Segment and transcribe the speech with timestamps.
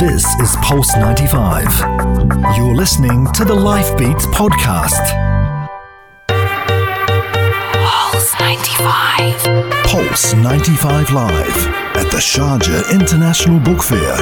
[0.00, 1.66] This is Pulse 95.
[2.56, 5.04] You're listening to the Life Beats podcast.
[7.84, 9.84] Pulse 95.
[9.84, 11.66] Pulse 95 Live
[11.98, 14.16] at the Sharjah International Book Fair.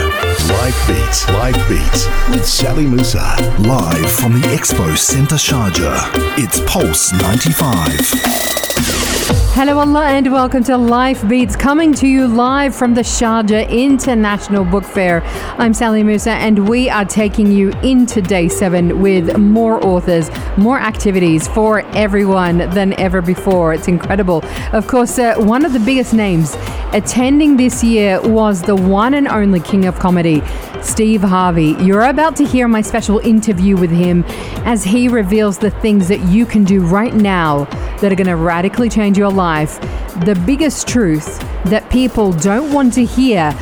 [0.59, 3.37] Life Beats, Life Beats with Sally Musa.
[3.61, 6.11] Live from the Expo Centre Sharjah.
[6.39, 9.08] It's Pulse 95.
[9.31, 14.65] Hello, Allah, and welcome to Life Beats, coming to you live from the Sharjah International
[14.65, 15.21] Book Fair.
[15.59, 20.79] I'm Sally Musa, and we are taking you into day seven with more authors, more
[20.79, 23.75] activities for everyone than ever before.
[23.75, 24.43] It's incredible.
[24.73, 26.57] Of course, uh, one of the biggest names
[26.95, 30.43] attending this year was the one and only King of Comedy,
[30.81, 31.77] Steve Harvey.
[31.81, 34.25] You're about to hear my special interview with him
[34.65, 37.65] as he reveals the things that you can do right now
[38.01, 39.81] that are going to radically change your life.
[40.25, 43.55] The biggest truth that people don't want to hear.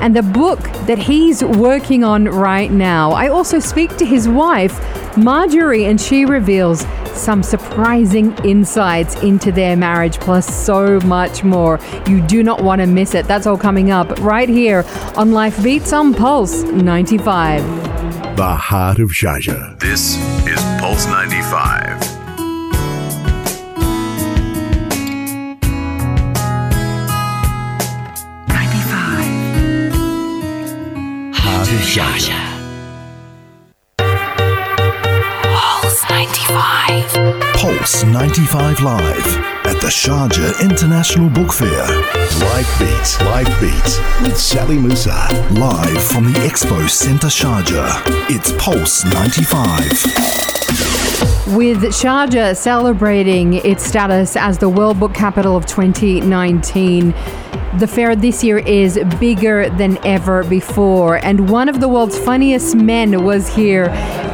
[0.00, 3.10] And the book that he's working on right now.
[3.10, 4.74] I also speak to his wife,
[5.18, 11.78] Marjorie, and she reveals some surprising insights into their marriage, plus so much more.
[12.08, 13.26] You do not want to miss it.
[13.26, 17.62] That's all coming up right here on Life Beats on Pulse 95.
[18.36, 19.78] The heart of Sharjah.
[19.80, 21.89] This is Pulse 95.
[36.50, 37.54] 95.
[37.54, 41.86] Pulse 95 Live at the Sharjah International Book Fair.
[42.48, 45.28] Life Beats, Life Beats with Sally Musa.
[45.52, 48.02] Live from the Expo Centre Sharjah.
[48.28, 49.90] It's Pulse 95.
[51.56, 57.14] With Sharjah celebrating its status as the World Book Capital of 2019,
[57.78, 61.24] the fair this year is bigger than ever before.
[61.24, 63.86] And one of the world's funniest men was here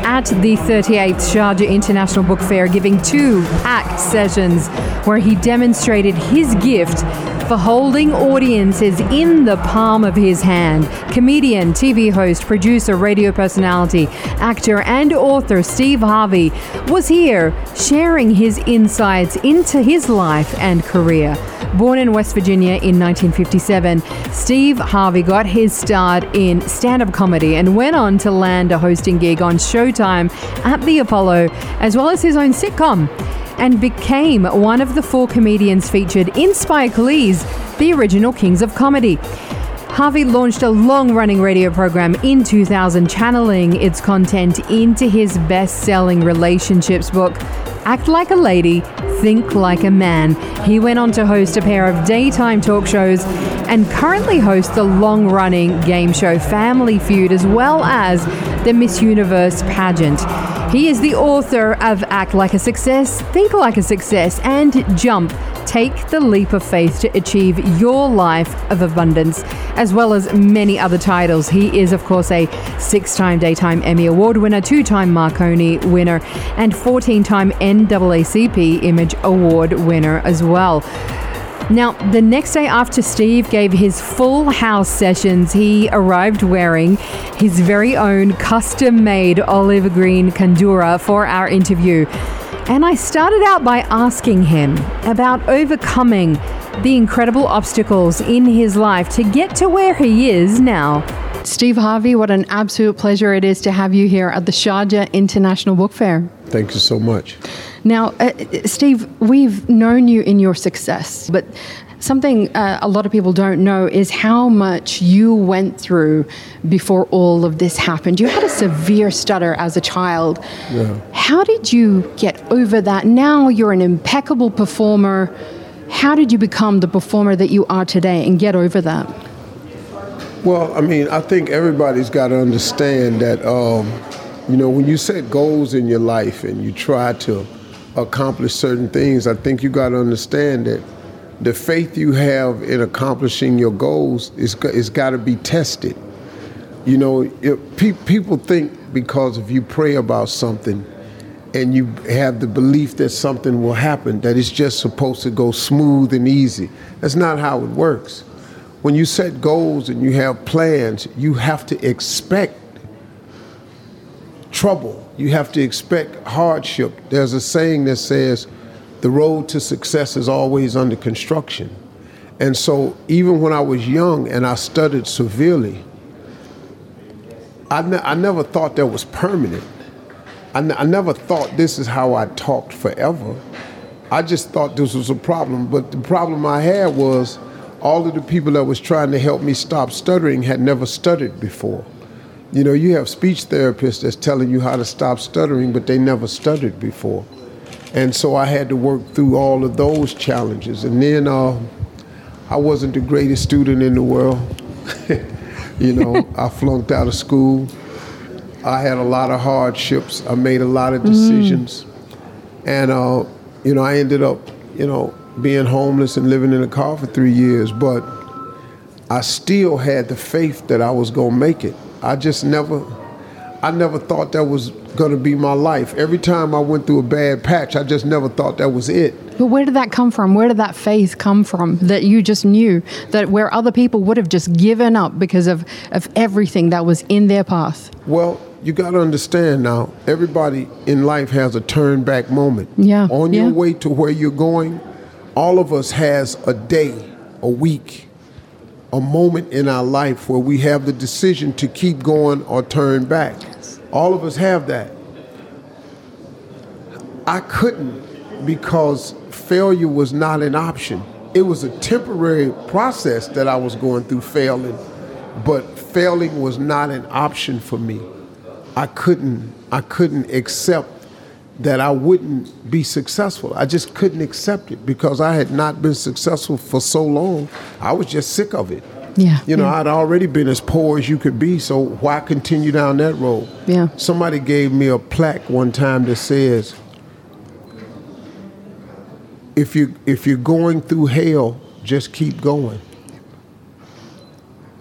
[0.07, 4.69] at the 38th Sharjah International Book Fair, giving two packed sessions
[5.05, 7.03] where he demonstrated his gift
[7.47, 10.84] for holding audiences in the palm of his hand.
[11.12, 14.09] Comedian, TV host, producer, radio personality,
[14.39, 16.51] actor, and author Steve Harvey
[16.89, 21.37] was here sharing his insights into his life and career.
[21.79, 24.03] Born in West Virginia in 1957,
[24.33, 28.78] Steve Harvey got his start in stand up comedy and went on to land a
[28.78, 30.33] hosting gig on Showtime
[30.65, 33.09] at the Apollo, as well as his own sitcom
[33.59, 37.44] and became one of the four comedians featured in Spike Lee's
[37.78, 39.19] The Original Kings of Comedy.
[39.97, 45.84] Harvey launched a long running radio program in 2000, channeling its content into his best
[45.84, 47.34] selling relationships book,
[47.87, 48.81] Act Like a Lady,
[49.21, 50.34] Think Like a Man.
[50.65, 53.25] He went on to host a pair of daytime talk shows
[53.69, 58.22] and currently hosts the long running game show Family Feud as well as
[58.65, 60.21] the Miss Universe pageant.
[60.71, 65.32] He is the author of Act Like a Success, Think Like a Success, and Jump.
[65.65, 69.44] Take the leap of faith to achieve your life of abundance,
[69.77, 71.49] as well as many other titles.
[71.49, 72.47] He is, of course, a
[72.81, 76.21] six time Daytime Emmy Award winner, two time Marconi winner,
[76.56, 80.81] and 14 time NAACP Image Award winner as well.
[81.69, 86.97] Now, the next day after Steve gave his full house sessions, he arrived wearing
[87.38, 92.06] his very own custom made olive green kandura for our interview.
[92.69, 96.34] And I started out by asking him about overcoming
[96.82, 101.04] the incredible obstacles in his life to get to where he is now.
[101.44, 105.12] Steve Harvey, what an absolute pleasure it is to have you here at the Sharjah
[105.12, 106.28] International Book Fair.
[106.47, 107.37] Thank you so much.
[107.86, 108.32] Now, uh,
[108.64, 111.44] Steve, we've known you in your success, but
[112.00, 116.24] something uh, a lot of people don't know is how much you went through
[116.69, 118.19] before all of this happened.
[118.19, 120.44] You had a severe stutter as a child.
[120.72, 120.98] Yeah.
[121.12, 123.06] How did you get over that?
[123.06, 125.32] Now you're an impeccable performer.
[125.88, 129.06] How did you become the performer that you are today and get over that?
[130.44, 133.86] Well, I mean, I think everybody's got to understand that, um,
[134.48, 137.47] you know, when you set goals in your life and you try to
[137.97, 140.83] accomplish certain things, I think you got to understand that
[141.41, 145.97] the faith you have in accomplishing your goals is is got to be tested.
[146.87, 150.84] You know, it, pe- people think because if you pray about something
[151.53, 155.51] and you have the belief that something will happen, that it's just supposed to go
[155.51, 156.71] smooth and easy.
[157.01, 158.21] That's not how it works.
[158.83, 162.59] When you set goals and you have plans, you have to expect
[164.56, 165.06] trouble.
[165.18, 166.92] You have to expect hardship.
[167.10, 168.47] There's a saying that says,
[169.03, 171.68] the road to success is always under construction.
[172.41, 175.84] And so, even when I was young and I stuttered severely,
[177.70, 179.64] I, ne- I never thought that was permanent.
[180.54, 183.38] I, ne- I never thought this is how I talked forever.
[184.10, 185.66] I just thought this was a problem.
[185.66, 187.38] But the problem I had was
[187.82, 191.38] all of the people that was trying to help me stop stuttering had never stuttered
[191.41, 191.84] before.
[192.53, 195.98] You know, you have speech therapists that's telling you how to stop stuttering, but they
[195.98, 197.25] never stuttered before.
[197.93, 200.84] And so I had to work through all of those challenges.
[200.84, 201.59] And then uh,
[202.51, 204.39] I wasn't the greatest student in the world.
[205.81, 207.66] you know, I flunked out of school.
[208.65, 210.25] I had a lot of hardships.
[210.27, 211.84] I made a lot of decisions.
[212.65, 213.25] And, uh,
[213.65, 214.39] you know, I ended up,
[214.77, 217.72] you know, being homeless and living in a car for three years.
[217.72, 218.04] But
[219.09, 221.75] I still had the faith that I was going to make it.
[222.03, 222.84] I just never,
[223.63, 225.95] I never thought that was going to be my life.
[225.95, 229.15] Every time I went through a bad patch, I just never thought that was it.
[229.39, 230.34] But where did that come from?
[230.34, 234.16] Where did that faith come from that you just knew that where other people would
[234.16, 237.91] have just given up because of, of everything that was in their path?
[238.07, 242.71] Well, you got to understand now, everybody in life has a turn back moment.
[242.78, 243.53] Yeah, On your yeah.
[243.53, 244.81] way to where you're going,
[245.34, 246.95] all of us has a day,
[247.42, 248.05] a week,
[248.92, 253.04] a moment in our life where we have the decision to keep going or turn
[253.04, 253.36] back.
[253.92, 254.92] All of us have that.
[257.26, 261.02] I couldn't because failure was not an option.
[261.35, 264.78] It was a temporary process that I was going through failing,
[265.44, 268.00] but failing was not an option for me.
[268.76, 270.96] I couldn't I couldn't accept
[271.61, 273.54] that I wouldn't be successful.
[273.54, 277.49] I just couldn't accept it because I had not been successful for so long.
[277.80, 278.85] I was just sick of it.
[279.18, 279.76] Yeah, You know, yeah.
[279.80, 283.49] I'd already been as poor as you could be, so why continue down that road?
[283.66, 283.88] Yeah.
[283.97, 286.75] Somebody gave me a plaque one time that says,
[289.56, 292.78] if you if you're going through hell, just keep going.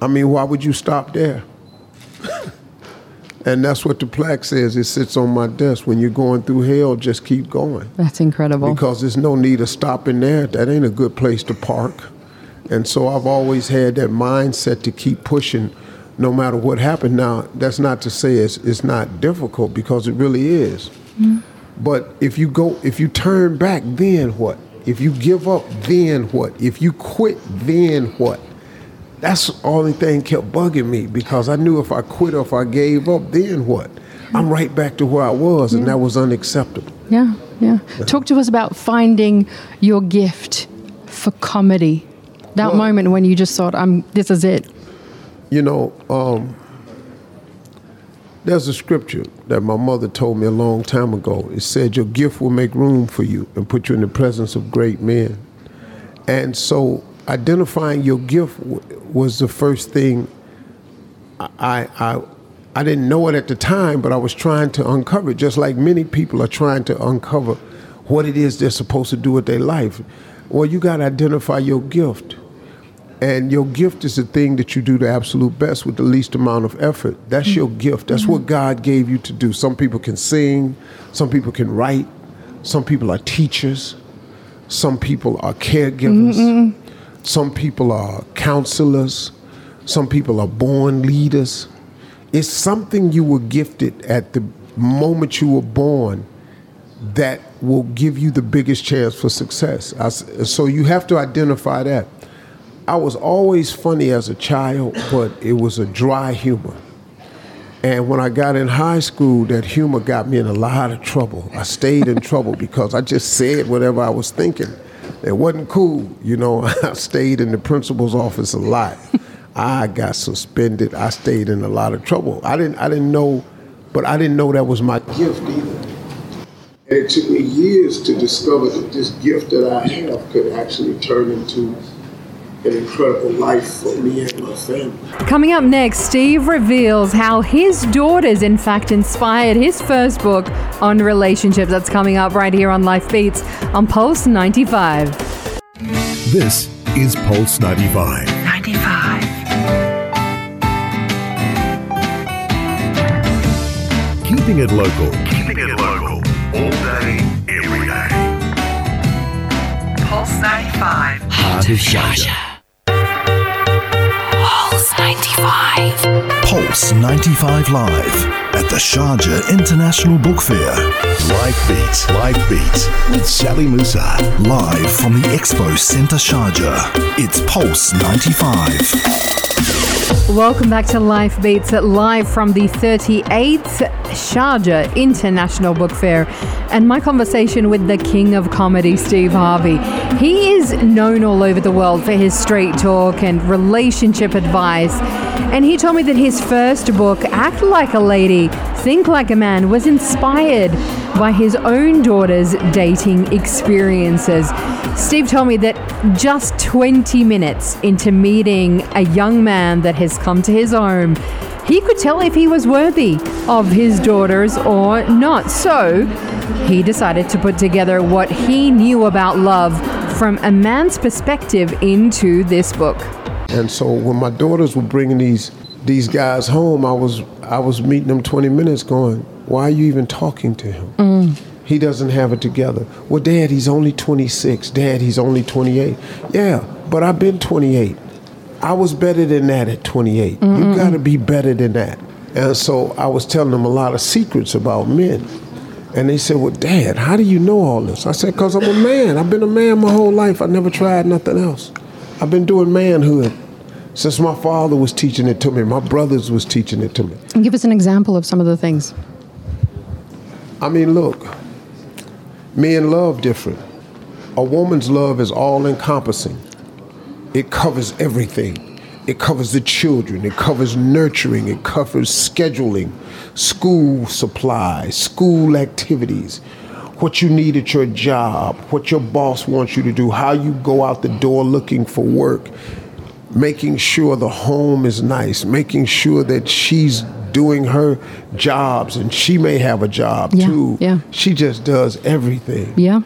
[0.01, 1.43] I mean, why would you stop there?
[3.45, 4.75] And that's what the plaque says.
[4.75, 5.85] It sits on my desk.
[5.85, 7.89] When you're going through hell, just keep going.
[7.95, 8.73] That's incredible.
[8.73, 10.47] Because there's no need of stopping there.
[10.47, 12.09] That ain't a good place to park.
[12.71, 15.73] And so I've always had that mindset to keep pushing
[16.17, 17.15] no matter what happened.
[17.15, 20.89] Now, that's not to say it's, it's not difficult because it really is.
[21.19, 21.39] Mm-hmm.
[21.83, 24.57] But if you go, if you turn back, then what?
[24.87, 26.59] If you give up, then what?
[26.59, 28.39] If you quit, then what?
[29.25, 32.53] That's the only thing kept bugging me because I knew if I quit or if
[32.53, 33.89] I gave up, then what?
[34.35, 36.93] I'm right back to where I was, and that was unacceptable.
[37.09, 37.79] Yeah, yeah.
[38.05, 39.47] Talk to us about finding
[39.79, 40.67] your gift
[41.07, 42.05] for comedy.
[42.53, 44.03] That Well- moment when you just thought, "I'm.
[44.13, 44.67] This is it."
[45.49, 46.53] You know, um,
[48.43, 51.49] there's a scripture that my mother told me a long time ago.
[51.51, 54.55] It said, Your gift will make room for you and put you in the presence
[54.55, 55.39] of great men.
[56.27, 58.81] And so, identifying your gift w-
[59.11, 60.27] was the first thing
[61.39, 62.21] I, I,
[62.75, 65.57] I didn't know it at the time, but I was trying to uncover it, just
[65.57, 67.55] like many people are trying to uncover
[68.07, 70.01] what it is they're supposed to do with their life.
[70.49, 72.35] Well, you got to identify your gift.
[73.21, 76.35] And your gift is the thing that you do the absolute best with the least
[76.35, 77.17] amount of effort.
[77.29, 77.77] That's your mm.
[77.77, 78.07] gift.
[78.07, 78.47] That's what mm-hmm.
[78.47, 79.53] God gave you to do.
[79.53, 80.75] Some people can sing,
[81.13, 82.07] some people can write,
[82.61, 83.95] some people are teachers,
[84.67, 86.73] some people are caregivers,
[87.25, 89.31] some people are counselors,
[89.85, 91.67] some people are born leaders.
[92.31, 94.43] It's something you were gifted at the
[94.77, 96.25] moment you were born
[97.13, 99.93] that will give you the biggest chance for success.
[100.49, 102.07] So you have to identify that.
[102.87, 106.75] I was always funny as a child, but it was a dry humor.
[107.83, 111.01] And when I got in high school, that humor got me in a lot of
[111.01, 111.49] trouble.
[111.53, 114.73] I stayed in trouble because I just said whatever I was thinking.
[115.23, 116.63] It wasn't cool, you know.
[116.83, 118.97] I stayed in the principal's office a lot.
[119.55, 120.93] I got suspended.
[120.93, 122.41] I stayed in a lot of trouble.
[122.43, 123.43] I didn't I didn't know,
[123.93, 125.95] but I didn't know that was my gift either.
[126.87, 130.99] And it took me years to discover that this gift that I have could actually
[130.99, 131.75] turn into
[132.65, 134.97] an incredible life for me and my family.
[135.27, 140.49] Coming up next, Steve reveals how his daughters, in fact, inspired his first book
[140.81, 141.69] on relationships.
[141.69, 143.43] That's coming up right here on Life Beats
[143.73, 145.11] on Pulse 95.
[146.31, 148.25] This is Pulse 95.
[148.27, 149.21] 95.
[154.25, 155.11] Keeping it local.
[155.25, 156.17] Keeping it local.
[156.53, 158.09] All day, every day.
[160.07, 161.21] Pulse 95.
[161.31, 162.44] Heart of Sharjah.
[165.35, 166.43] Pulse 95.
[166.43, 168.25] Pulse 95 Live
[168.55, 170.73] at the Sharjah International Book Fair.
[171.27, 173.99] Life Beat, Life Beat with Sally Musa.
[174.39, 176.89] Live from the Expo Centre Sharjah.
[177.17, 179.25] It's Pulse 95.
[180.29, 186.25] Welcome back to Life Beats, live from the 38th Sharjah International Book Fair,
[186.75, 189.77] and my conversation with the king of comedy, Steve Harvey.
[190.17, 194.91] He is known all over the world for his straight talk and relationship advice,
[195.53, 199.37] and he told me that his first book, Act Like a Lady, Think Like a
[199.37, 200.71] Man, was inspired
[201.17, 204.49] by his own daughter's dating experiences.
[204.97, 210.41] Steve told me that just 20 minutes into meeting a young man that has come
[210.41, 211.15] to his home,
[211.67, 213.17] he could tell if he was worthy
[213.47, 215.49] of his daughters or not.
[215.49, 216.05] So
[216.67, 219.73] he decided to put together what he knew about love
[220.17, 222.97] from a man's perspective into this book.
[223.49, 225.51] And so when my daughters were bringing these
[225.85, 229.85] these guys home, I was I was meeting them 20 minutes going, why are you
[229.85, 230.93] even talking to him?
[230.97, 231.41] Mm.
[231.63, 232.85] He doesn't have it together.
[233.09, 234.69] Well, Dad, he's only 26.
[234.69, 235.97] Dad, he's only 28.
[236.31, 237.97] Yeah, but I've been 28.
[238.65, 240.41] I was better than that at 28.
[240.41, 241.99] You got to be better than that.
[242.33, 245.23] And so I was telling them a lot of secrets about men.
[245.95, 248.07] And they said, Well, Dad, how do you know all this?
[248.07, 249.19] I said, Because I'm a man.
[249.19, 250.41] I've been a man my whole life.
[250.41, 251.71] I never tried nothing else.
[252.19, 253.31] I've been doing manhood
[253.93, 255.61] since my father was teaching it to me.
[255.61, 257.15] My brothers was teaching it to me.
[257.43, 258.95] Give us an example of some of the things.
[260.59, 261.23] I mean, look,
[262.55, 263.59] men love different.
[264.37, 266.41] A woman's love is all encompassing,
[267.35, 268.79] it covers everything.
[269.07, 272.91] It covers the children, it covers nurturing, it covers scheduling,
[273.37, 276.39] school supplies, school activities,
[276.97, 280.53] what you need at your job, what your boss wants you to do, how you
[280.53, 282.49] go out the door looking for work,
[283.35, 287.01] making sure the home is nice, making sure that she's
[287.31, 287.99] doing her
[288.35, 290.77] jobs and she may have a job Yeah, too.
[290.79, 290.99] yeah.
[291.11, 292.73] She just does everything.
[292.75, 293.01] Yeah.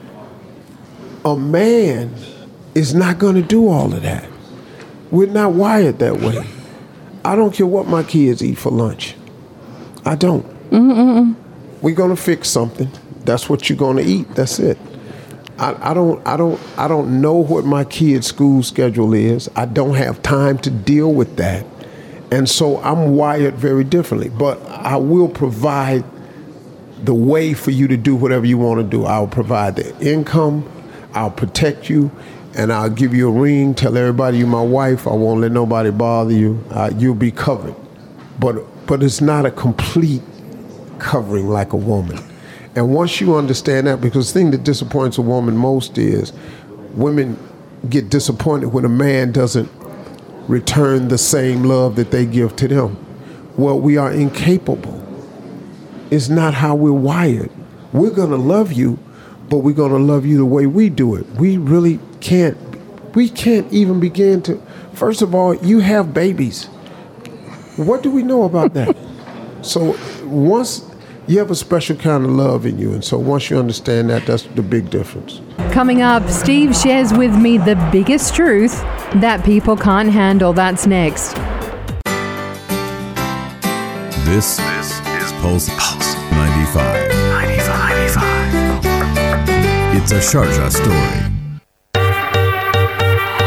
[1.26, 2.14] A man
[2.76, 4.28] is not going to do all of that.
[5.12, 6.46] We're not wired that way.
[7.26, 9.16] I don't care what my kids eat for lunch.
[10.06, 10.46] I don't.
[11.82, 12.90] We're gonna fix something.
[13.26, 14.34] That's what you're gonna eat.
[14.36, 14.78] That's it.
[15.58, 19.50] I, I don't I don't I don't know what my kids' school schedule is.
[19.56, 21.66] I don't have time to deal with that.
[22.32, 24.30] And so I'm wired very differently.
[24.30, 26.04] But I will provide
[27.04, 29.06] the way for you to do whatever you want to do.
[29.06, 30.70] I'll provide the income,
[31.14, 32.12] I'll protect you,
[32.56, 35.92] and I'll give you a ring, tell everybody you're my wife, I won't let nobody
[35.92, 36.64] bother you.
[36.72, 37.76] Uh, you'll be covered.
[38.40, 40.24] But but it's not a complete
[40.98, 42.20] covering like a woman.
[42.76, 46.34] And once you understand that, because the thing that disappoints a woman most is
[46.94, 47.38] women
[47.90, 49.70] get disappointed when a man doesn't
[50.48, 53.06] return the same love that they give to them.
[53.58, 54.96] Well, we are incapable.
[56.12, 57.52] It's not how we're wired.
[57.94, 58.98] We're going to love you,
[59.50, 61.26] but we're going to love you the way we do it.
[61.32, 62.58] We really can't
[63.16, 64.62] we can't even begin to
[65.00, 66.66] First of all, you have babies.
[67.78, 68.98] What do we know about that?
[69.62, 70.84] so once
[71.26, 74.26] you have a special kind of love in you, and so once you understand that,
[74.26, 75.40] that's the big difference.
[75.72, 78.74] Coming up, Steve shares with me the biggest truth
[79.22, 80.52] that people can't handle.
[80.52, 81.36] That's next.
[84.26, 87.10] This, This is Pulse, Pulse 95.
[87.14, 87.19] 95.
[90.10, 90.12] 95.
[90.12, 91.20] It's a Sharjah story.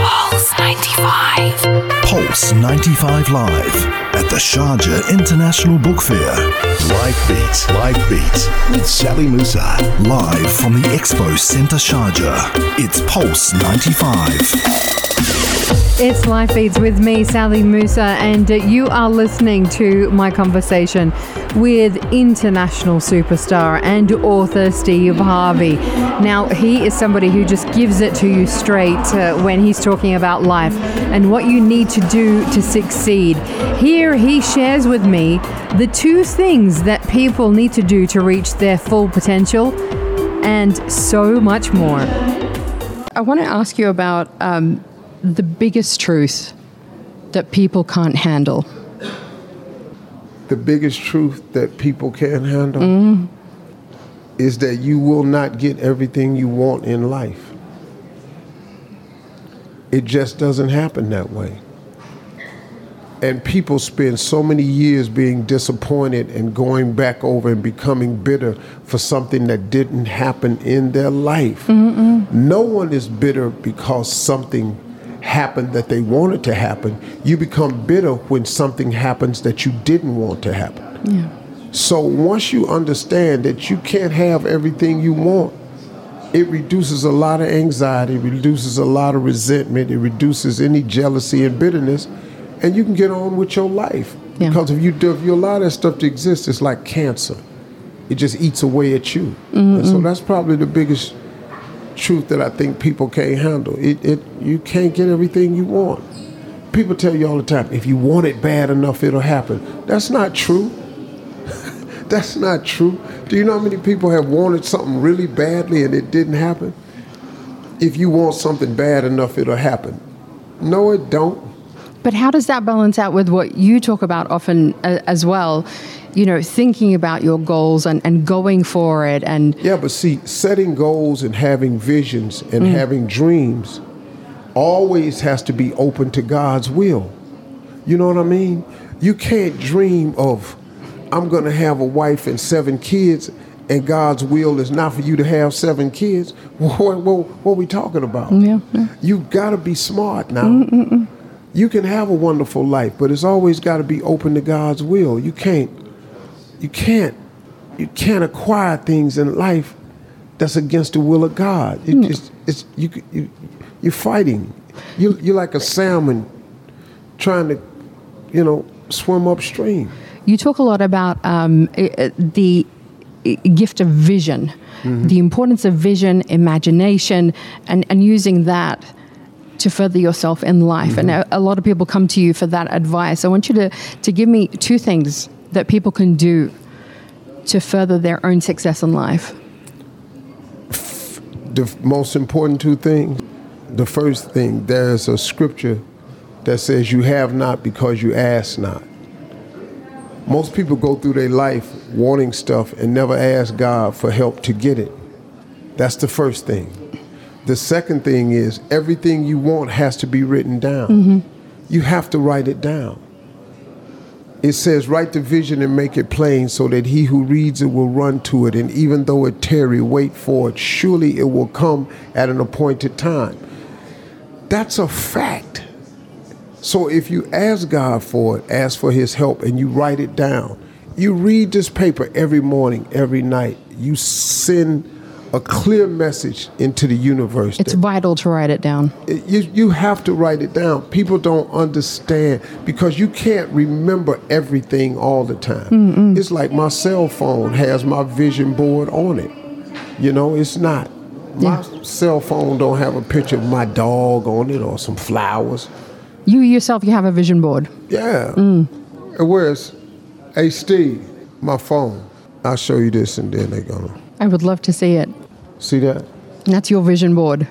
[0.05, 2.03] Pulse 95.
[2.05, 6.37] Pulse 95 Live at the Sharjah International Book Fair.
[6.89, 9.77] Life Beat, Life Beat with Sally Musa.
[10.03, 12.53] Live from the Expo Centre Sharjah.
[12.79, 14.93] It's Pulse 95.
[15.99, 21.13] It's Life Beats with me, Sally Musa, and you are listening to my conversation
[21.57, 25.77] with international superstar and author Steve Harvey.
[25.77, 30.15] Now, he is somebody who just gives it to you straight uh, when he's talking
[30.15, 30.75] about life
[31.13, 33.37] and what you need to do to succeed.
[33.77, 35.39] Here, he shares with me
[35.77, 39.73] the two things that people need to do to reach their full potential
[40.45, 42.01] and so much more.
[43.15, 44.83] I want to ask you about um,
[45.23, 46.55] the biggest truth
[47.33, 48.65] that people can't handle.
[50.53, 53.25] The biggest truth that people can't handle mm-hmm.
[54.39, 57.53] is that you will not get everything you want in life.
[59.91, 61.59] It just doesn't happen that way.
[63.23, 68.55] And people spend so many years being disappointed and going back over and becoming bitter
[68.85, 71.67] for something that didn't happen in their life.
[71.71, 74.79] No one is bitter because something
[75.23, 77.01] happened that they wanted to happen.
[77.25, 81.17] You become bitter when something happens that you didn't want to happen.
[81.17, 81.31] Yeah.
[81.73, 85.55] So once you understand that you can't have everything you want,
[86.35, 90.83] it reduces a lot of anxiety, it reduces a lot of resentment, it reduces any
[90.83, 92.07] jealousy and bitterness,
[92.63, 94.17] and you can get on with your life.
[94.39, 94.49] Yeah.
[94.49, 97.37] Because if you do, if you allow that stuff to exist, it's like cancer.
[98.09, 99.35] It just eats away at you.
[99.53, 99.77] Mm-hmm.
[99.77, 101.15] And so that's probably the biggest
[101.97, 103.77] truth that I think people can't handle.
[103.79, 106.05] It, it you can't get everything you want.
[106.73, 109.85] People tell you all the time, if you want it bad enough, it'll happen.
[109.87, 110.69] That's not true.
[112.09, 113.01] That's not true.
[113.29, 116.73] Do you know how many people have wanted something really badly and it didn't happen?
[117.81, 120.01] If you want something bad enough, it'll happen.
[120.61, 121.53] No, it don't.
[122.03, 125.67] But how does that balance out with what you talk about often uh, as well?
[126.15, 130.19] You know, thinking about your goals and, and going for it and Yeah, but see,
[130.27, 132.71] setting goals and having visions and mm.
[132.71, 133.81] having dreams
[134.55, 137.11] always has to be open to God's will.
[137.87, 138.65] You know what I mean?
[139.01, 140.57] You can't dream of,
[141.11, 143.31] I'm going to have a wife and seven kids,
[143.69, 146.33] and God's will is not for you to have seven kids.
[146.59, 148.33] What, what, what are we talking about?
[148.33, 148.87] Yeah, yeah.
[149.01, 150.45] You've got to be smart now.
[150.45, 151.07] Mm, mm,
[151.55, 154.83] you can have a wonderful life, but it's always got to be open to God's
[154.83, 155.19] will.
[155.19, 155.71] You can't,
[156.63, 157.15] you can't,
[157.77, 159.75] you can't acquire things in life
[160.39, 161.81] that's against the will of God.
[161.89, 162.03] It hmm.
[162.03, 163.31] just, it's you, you,
[163.83, 164.53] you're fighting.
[164.97, 166.29] You, you're like a salmon
[167.19, 167.61] trying to,
[168.33, 169.91] you know, swim upstream.
[170.25, 172.67] You talk a lot about um, the
[173.55, 174.53] gift of vision,
[174.83, 175.09] mm-hmm.
[175.09, 177.35] the importance of vision, imagination,
[177.67, 178.85] and, and using that
[179.59, 180.97] to further yourself in life.
[180.97, 181.33] And mm-hmm.
[181.33, 183.25] a, a lot of people come to you for that advice.
[183.25, 186.51] I want you to, to give me two things that people can do
[187.47, 189.35] to further their own success in life.
[191.55, 193.21] the most important two things.
[193.69, 195.81] The first thing, there's a scripture
[196.45, 198.83] that says, You have not because you ask not.
[200.27, 204.53] Most people go through their life wanting stuff and never ask God for help to
[204.53, 204.93] get it.
[205.77, 206.71] That's the first thing.
[207.47, 210.89] The second thing is, everything you want has to be written down.
[210.89, 211.19] Mm-hmm.
[211.69, 213.03] You have to write it down.
[214.43, 217.67] It says, Write the vision and make it plain so that he who reads it
[217.67, 218.55] will run to it.
[218.55, 220.59] And even though it tarry, wait for it.
[220.59, 223.39] Surely it will come at an appointed time.
[224.49, 225.65] That's a fact.
[226.61, 230.15] So if you ask God for it, ask for his help, and you write it
[230.15, 230.63] down,
[230.97, 234.89] you read this paper every morning, every night, you send
[235.33, 237.59] a clear message into the universe.
[237.59, 238.93] It's vital to write it down.
[239.07, 240.83] it- you, you have to write it down.
[240.91, 246.17] People don't understand because you can't remember everything all the time.
[246.17, 249.31] It's like my cell phone has my vision board on it.
[249.99, 250.91] You know, it's not.
[251.37, 255.69] My cell phone don't have a picture of my dog on it or some flowers.
[256.27, 257.69] You yourself, you have a vision board.
[257.89, 258.35] Yeah.
[258.37, 258.69] Mm.
[259.19, 259.75] And whereas,
[260.35, 261.03] hey Steve,
[261.41, 262.05] my phone.
[262.45, 265.09] I'll show you this and then they're gonna I would love to see it.
[265.63, 266.05] See that.
[266.45, 267.47] That's your vision board.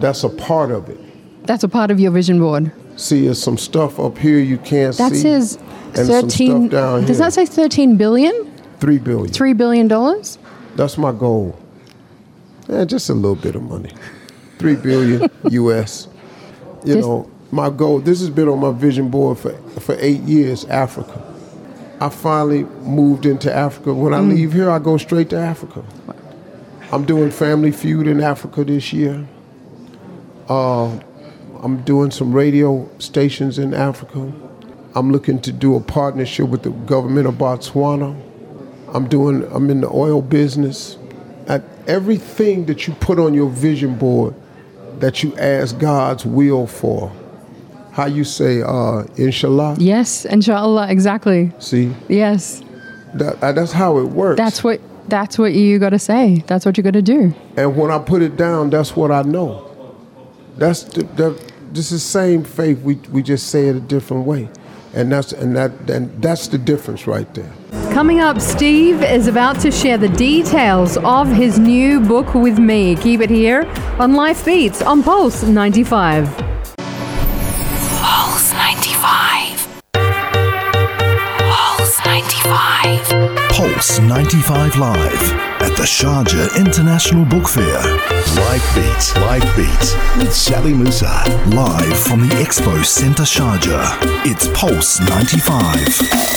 [0.00, 0.98] That's a part of it.
[1.46, 2.72] That's a part of your vision board.
[2.96, 5.20] See, there's some stuff up here you can't That see.
[5.20, 5.58] says
[5.94, 7.26] and some 13 stuff down Does here.
[7.26, 8.52] that say 13 billion?
[8.80, 9.28] Three billion.
[9.32, 10.38] 3 billion dollars?
[10.76, 11.58] That's my goal.
[12.68, 13.92] Yeah, just a little bit of money.
[14.58, 16.08] Three billion US.
[16.84, 18.00] You know, my goal.
[18.00, 20.64] This has been on my vision board for for eight years.
[20.66, 21.22] Africa.
[22.00, 23.94] I finally moved into Africa.
[23.94, 24.30] When I mm.
[24.30, 25.84] leave here, I go straight to Africa.
[26.92, 29.26] I'm doing Family Feud in Africa this year.
[30.48, 30.98] Uh,
[31.62, 34.32] I'm doing some radio stations in Africa.
[34.94, 38.20] I'm looking to do a partnership with the government of Botswana.
[38.92, 39.42] I'm doing.
[39.52, 40.96] I'm in the oil business.
[41.48, 44.34] At everything that you put on your vision board,
[45.00, 47.12] that you ask God's will for.
[47.92, 49.76] How you say, uh, Inshallah.
[49.78, 51.52] Yes, inshallah, exactly.
[51.58, 52.62] See, Yes.
[53.14, 54.38] that, uh, that's how it works.
[54.38, 56.42] That's what that's what you got to say.
[56.46, 57.34] That's what you got to do.
[57.56, 59.70] and when I put it down, that's what I know.
[60.56, 62.80] That's the, the this is same faith.
[62.80, 64.48] We we just say it a different way,
[64.94, 67.52] and that's and that and that's the difference right there.
[67.92, 72.96] Coming up, Steve is about to share the details of his new book with me.
[72.96, 73.64] Keep it here
[73.98, 76.26] on Life Beats on Pulse 95.
[76.26, 76.43] Pulse
[83.54, 87.78] Pulse 95 Live at the Sharjah International Book Fair.
[88.42, 91.22] Life Beat, Life Beat with Sally Musa.
[91.46, 93.96] Live from the Expo Centre Sharjah.
[94.26, 96.34] It's Pulse 95.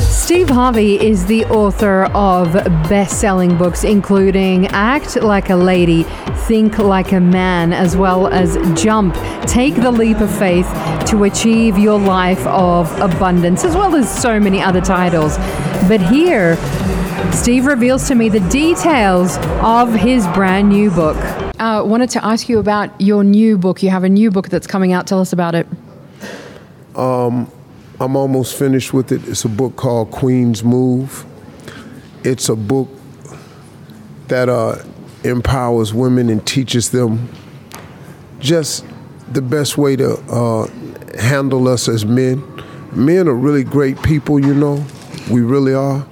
[0.00, 2.54] Steve Harvey is the author of
[2.88, 6.04] best selling books, including Act Like a Lady,
[6.48, 9.14] Think Like a Man, as well as Jump,
[9.46, 10.66] Take the Leap of Faith
[11.06, 15.36] to Achieve Your Life of Abundance, as well as so many other titles.
[15.88, 16.56] But here,
[17.32, 21.16] Steve reveals to me the details of his brand new book.
[21.60, 23.82] Uh, wanted to ask you about your new book.
[23.82, 25.06] You have a new book that's coming out.
[25.06, 25.66] Tell us about it.
[26.96, 27.50] Um,
[28.00, 29.26] I'm almost finished with it.
[29.28, 31.24] It's a book called Queen's Move.
[32.24, 32.88] It's a book
[34.26, 34.82] that uh,
[35.24, 37.28] empowers women and teaches them
[38.38, 38.84] just
[39.32, 40.66] the best way to uh,
[41.18, 42.42] handle us as men.
[42.92, 44.84] Men are really great people, you know.
[45.30, 46.06] We really are.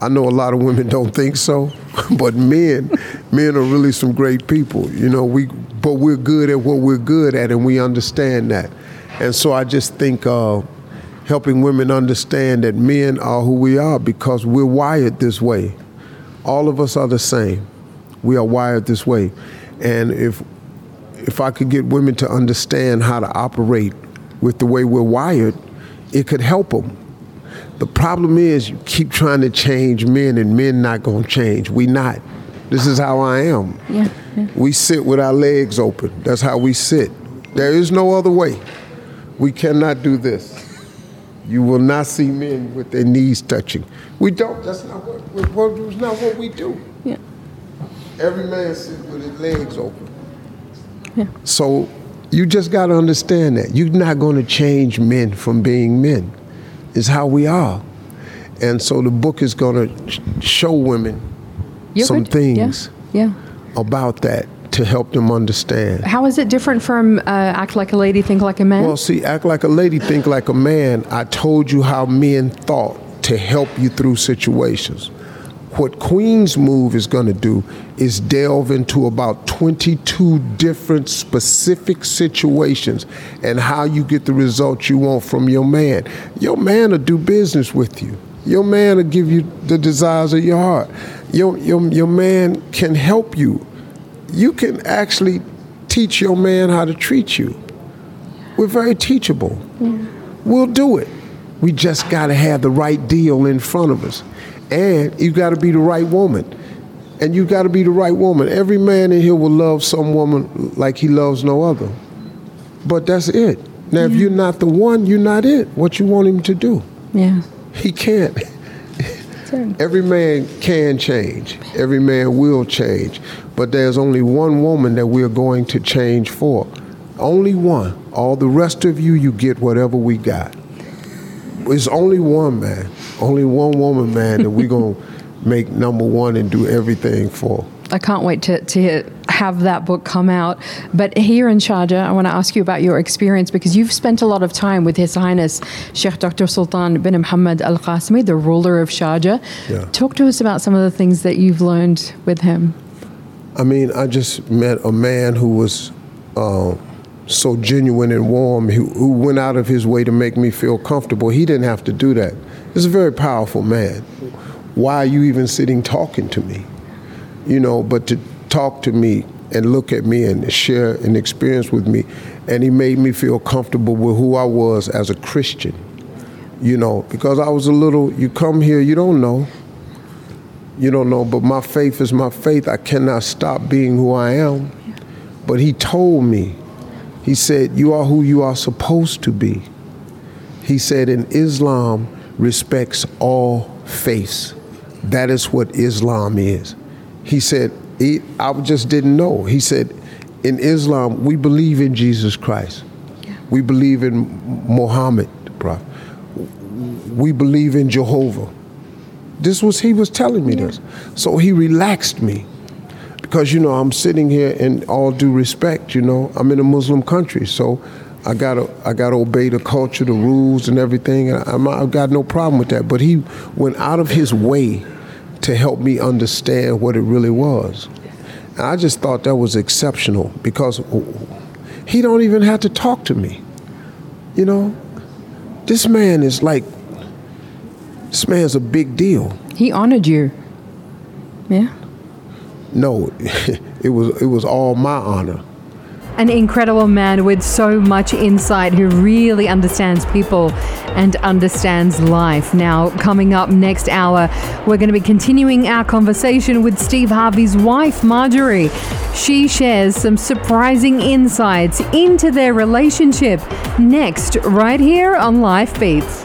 [0.00, 1.70] I know a lot of women don't think so,
[2.18, 2.90] but men,
[3.32, 4.90] men are really some great people.
[4.90, 8.70] You know, we but we're good at what we're good at, and we understand that.
[9.20, 10.62] And so I just think uh,
[11.26, 15.74] helping women understand that men are who we are because we're wired this way.
[16.44, 17.66] All of us are the same.
[18.24, 19.30] We are wired this way,
[19.80, 20.42] and if
[21.18, 23.92] if I could get women to understand how to operate
[24.40, 25.54] with the way we're wired,
[26.12, 26.96] it could help them.
[27.78, 31.70] The problem is you keep trying to change men and men not going to change.
[31.70, 32.20] We not.
[32.70, 33.78] This is how I am.
[33.88, 34.46] Yeah, yeah.
[34.54, 36.22] We sit with our legs open.
[36.22, 37.10] That's how we sit.
[37.54, 38.60] There is no other way.
[39.38, 40.60] We cannot do this.
[41.46, 43.84] You will not see men with their knees touching.
[44.18, 44.64] We don't.
[44.64, 46.80] That's not what, what, that's not what we do.
[48.16, 48.24] Yeah.
[48.24, 50.08] Every man sits with his legs open.
[51.16, 51.26] Yeah.
[51.44, 51.88] So
[52.30, 53.74] you just got to understand that.
[53.74, 56.32] You're not going to change men from being men.
[56.94, 57.82] It's how we are.
[58.60, 61.20] And so the book is going to show women
[61.94, 62.32] You're some good.
[62.32, 63.32] things Yeah.
[63.76, 66.04] about that to help them understand.
[66.04, 68.84] How is it different from uh, act like a lady, think like a man?
[68.84, 71.04] Well, see, act like a lady, think like a man.
[71.10, 75.10] I told you how men thought to help you through situations.
[75.76, 77.64] What Queen's Move is going to do
[77.96, 83.06] is delve into about 22 different specific situations
[83.42, 86.06] and how you get the results you want from your man.
[86.38, 88.16] Your man will do business with you.
[88.46, 90.88] Your man will give you the desires of your heart.
[91.32, 93.66] Your, your, your man can help you.
[94.32, 95.42] You can actually
[95.88, 97.60] teach your man how to treat you.
[98.56, 99.50] We're very teachable.
[99.80, 100.48] Mm-hmm.
[100.48, 101.08] We'll do it.
[101.60, 104.22] We just got to have the right deal in front of us.
[104.70, 106.58] And you got to be the right woman.
[107.20, 108.48] And you got to be the right woman.
[108.48, 111.88] Every man in here will love some woman like he loves no other.
[112.86, 113.58] But that's it.
[113.92, 115.68] Now, if you're not the one, you're not it.
[115.68, 116.82] What you want him to do?
[117.12, 117.42] yeah.
[117.74, 118.36] He can't.
[119.80, 121.58] Every man can change.
[121.76, 123.20] Every man will change.
[123.56, 126.66] But there's only one woman that we're going to change for.
[127.18, 128.00] Only one.
[128.12, 130.54] All the rest of you, you get whatever we got.
[131.66, 132.90] It's only one man.
[133.20, 134.94] Only one woman, man, that we're going
[135.42, 137.66] to make number one and do everything for.
[137.90, 140.58] I can't wait to, to have that book come out.
[140.92, 144.22] But here in Sharjah, I want to ask you about your experience because you've spent
[144.22, 145.60] a lot of time with His Highness
[145.92, 146.46] Sheikh Dr.
[146.46, 149.42] Sultan bin Muhammad Al Qasimi, the ruler of Sharjah.
[149.68, 149.84] Yeah.
[149.92, 152.74] Talk to us about some of the things that you've learned with him.
[153.56, 155.92] I mean, I just met a man who was
[156.36, 156.74] uh,
[157.26, 160.78] so genuine and warm, who, who went out of his way to make me feel
[160.78, 161.30] comfortable.
[161.30, 162.34] He didn't have to do that.
[162.74, 164.02] He's a very powerful man.
[164.74, 166.64] Why are you even sitting talking to me?
[167.46, 171.70] You know, but to talk to me and look at me and share an experience
[171.70, 172.04] with me.
[172.48, 175.74] And he made me feel comfortable with who I was as a Christian.
[176.60, 179.46] You know, because I was a little, you come here, you don't know.
[180.78, 182.66] You don't know, but my faith is my faith.
[182.66, 184.72] I cannot stop being who I am.
[185.46, 186.56] But he told me,
[187.24, 189.62] he said, You are who you are supposed to be.
[190.62, 192.08] He said, In Islam
[192.38, 194.54] respects all faiths.
[195.04, 196.74] That is what Islam is.
[197.24, 199.44] He said, he, I just didn't know.
[199.44, 199.94] He said,
[200.42, 202.84] In Islam, we believe in Jesus Christ.
[203.50, 205.86] We believe in Muhammad, the prophet.
[207.10, 208.52] We believe in Jehovah.
[209.40, 210.80] This was he was telling me this.
[211.14, 212.46] So he relaxed me.
[213.24, 216.62] Because you know, I'm sitting here in all due respect, you know, I'm in a
[216.62, 217.82] Muslim country, so
[218.26, 222.10] I gotta I gotta obey the culture, the rules and everything, and I'm, I've got
[222.10, 222.86] no problem with that.
[222.86, 223.22] But he
[223.56, 224.84] went out of his way
[225.40, 227.86] to help me understand what it really was.
[228.56, 230.82] And I just thought that was exceptional because
[231.88, 233.40] he don't even have to talk to me.
[234.36, 234.76] You know?
[235.64, 236.64] This man is like
[238.10, 239.34] this man's a big deal.
[239.56, 240.30] He honored you.
[241.48, 241.74] Yeah.
[242.74, 245.42] No, it was it was all my honor.
[246.16, 250.52] An incredible man with so much insight who really understands people
[250.94, 252.54] and understands life.
[252.54, 254.28] Now, coming up next hour,
[254.64, 258.70] we're going to be continuing our conversation with Steve Harvey's wife, Marjorie.
[259.12, 263.40] She shares some surprising insights into their relationship
[263.80, 266.24] next, right here on Life Beats.